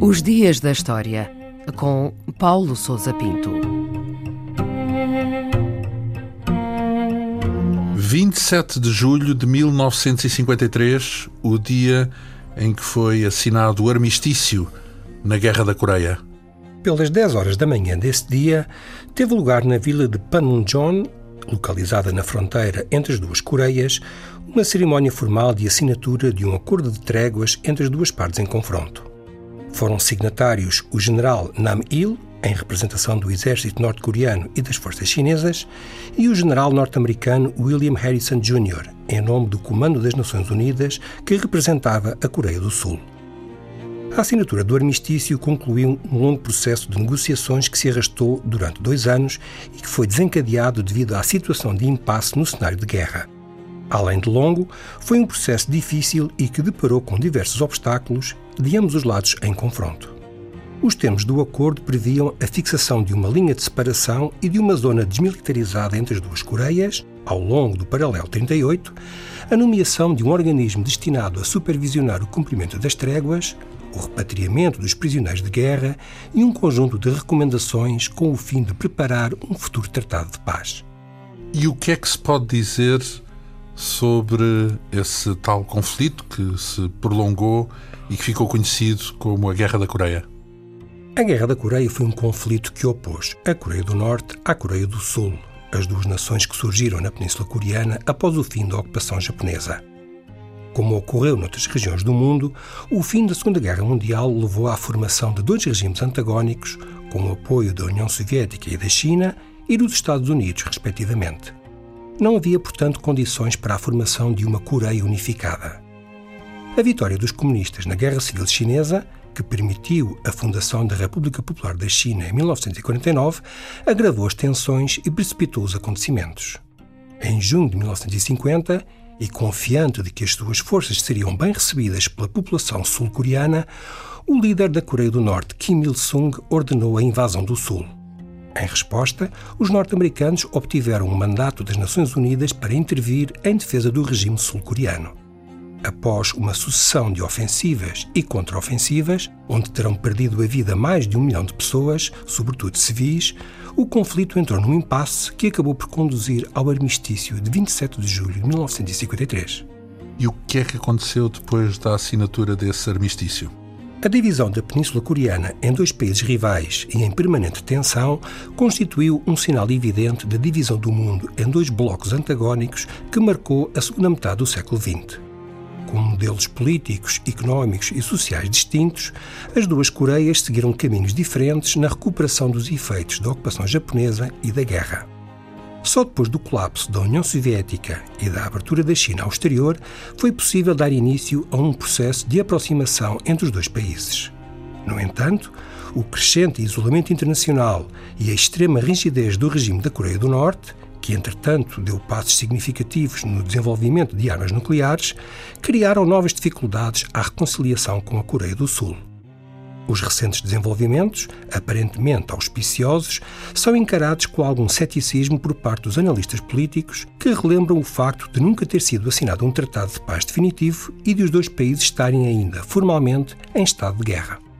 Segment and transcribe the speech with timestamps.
[0.00, 1.30] Os Dias da História,
[1.76, 3.50] com Paulo Souza Pinto.
[7.94, 12.10] 27 de julho de 1953, o dia
[12.56, 14.68] em que foi assinado o armistício
[15.24, 16.18] na Guerra da Coreia.
[16.82, 18.66] Pelas 10 horas da manhã desse dia,
[19.14, 21.04] teve lugar na vila de Panmunjom,
[21.50, 24.00] localizada na fronteira entre as duas Coreias,
[24.46, 28.46] uma cerimónia formal de assinatura de um acordo de tréguas entre as duas partes em
[28.46, 29.04] confronto.
[29.72, 35.66] Foram signatários o general Nam Il, em representação do exército norte-coreano e das forças chinesas,
[36.18, 41.36] e o general norte-americano William Harrison Jr., em nome do Comando das Nações Unidas, que
[41.36, 43.00] representava a Coreia do Sul.
[44.14, 49.06] A assinatura do armistício concluiu um longo processo de negociações que se arrastou durante dois
[49.06, 49.40] anos
[49.74, 53.26] e que foi desencadeado devido à situação de impasse no cenário de guerra.
[53.88, 54.68] Além de longo,
[55.00, 59.54] foi um processo difícil e que deparou com diversos obstáculos de ambos os lados em
[59.54, 60.14] confronto.
[60.82, 64.74] Os termos do acordo previam a fixação de uma linha de separação e de uma
[64.74, 68.92] zona desmilitarizada entre as duas Coreias, ao longo do paralelo 38,
[69.50, 73.56] a nomeação de um organismo destinado a supervisionar o cumprimento das tréguas,
[73.94, 75.96] o repatriamento dos prisioneiros de guerra
[76.34, 80.84] e um conjunto de recomendações com o fim de preparar um futuro tratado de paz.
[81.52, 83.02] E o que é que se pode dizer
[83.74, 84.44] sobre
[84.90, 87.68] esse tal conflito que se prolongou
[88.08, 90.24] e que ficou conhecido como a Guerra da Coreia.
[91.16, 94.86] A Guerra da Coreia foi um conflito que opôs a Coreia do Norte à Coreia
[94.86, 95.38] do Sul,
[95.72, 99.91] as duas nações que surgiram na Península Coreana após o fim da ocupação japonesa.
[100.72, 102.52] Como ocorreu noutras regiões do mundo,
[102.90, 106.78] o fim da Segunda Guerra Mundial levou à formação de dois regimes antagónicos,
[107.10, 109.36] com o apoio da União Soviética e da China
[109.68, 111.54] e dos Estados Unidos, respectivamente.
[112.18, 115.82] Não havia, portanto, condições para a formação de uma Coreia unificada.
[116.74, 121.76] A vitória dos comunistas na Guerra Civil Chinesa, que permitiu a fundação da República Popular
[121.76, 123.42] da China em 1949,
[123.84, 126.58] agravou as tensões e precipitou os acontecimentos.
[127.20, 128.84] Em junho de 1950,
[129.18, 133.66] e confiante de que as suas forças seriam bem recebidas pela população sul-coreana,
[134.26, 137.86] o líder da Coreia do Norte, Kim Il-sung, ordenou a invasão do Sul.
[138.54, 144.02] Em resposta, os norte-americanos obtiveram um mandato das Nações Unidas para intervir em defesa do
[144.02, 145.21] regime sul-coreano.
[145.84, 151.20] Após uma sucessão de ofensivas e contraofensivas, onde terão perdido a vida mais de um
[151.20, 153.34] milhão de pessoas, sobretudo civis,
[153.74, 158.34] o conflito entrou num impasse que acabou por conduzir ao armistício de 27 de julho
[158.34, 159.64] de 1953.
[160.20, 163.50] E o que é que aconteceu depois da assinatura desse armistício?
[164.04, 168.20] A divisão da Península Coreana em dois países rivais e em permanente tensão
[168.54, 173.80] constituiu um sinal evidente da divisão do mundo em dois blocos antagónicos que marcou a
[173.80, 175.31] segunda metade do século XX.
[175.92, 179.12] Com modelos políticos, económicos e sociais distintos,
[179.54, 184.64] as duas Coreias seguiram caminhos diferentes na recuperação dos efeitos da ocupação japonesa e da
[184.64, 185.06] guerra.
[185.82, 189.78] Só depois do colapso da União Soviética e da abertura da China ao exterior
[190.16, 194.32] foi possível dar início a um processo de aproximação entre os dois países.
[194.86, 195.52] No entanto,
[195.94, 197.86] o crescente isolamento internacional
[198.18, 203.24] e a extrema rigidez do regime da Coreia do Norte, que entretanto deu passos significativos
[203.24, 205.14] no desenvolvimento de armas nucleares,
[205.60, 208.96] criaram novas dificuldades à reconciliação com a Coreia do Sul.
[209.88, 213.20] Os recentes desenvolvimentos, aparentemente auspiciosos,
[213.52, 218.40] são encarados com algum ceticismo por parte dos analistas políticos que relembram o facto de
[218.40, 222.26] nunca ter sido assinado um tratado de paz definitivo e de os dois países estarem
[222.26, 224.51] ainda formalmente em estado de guerra.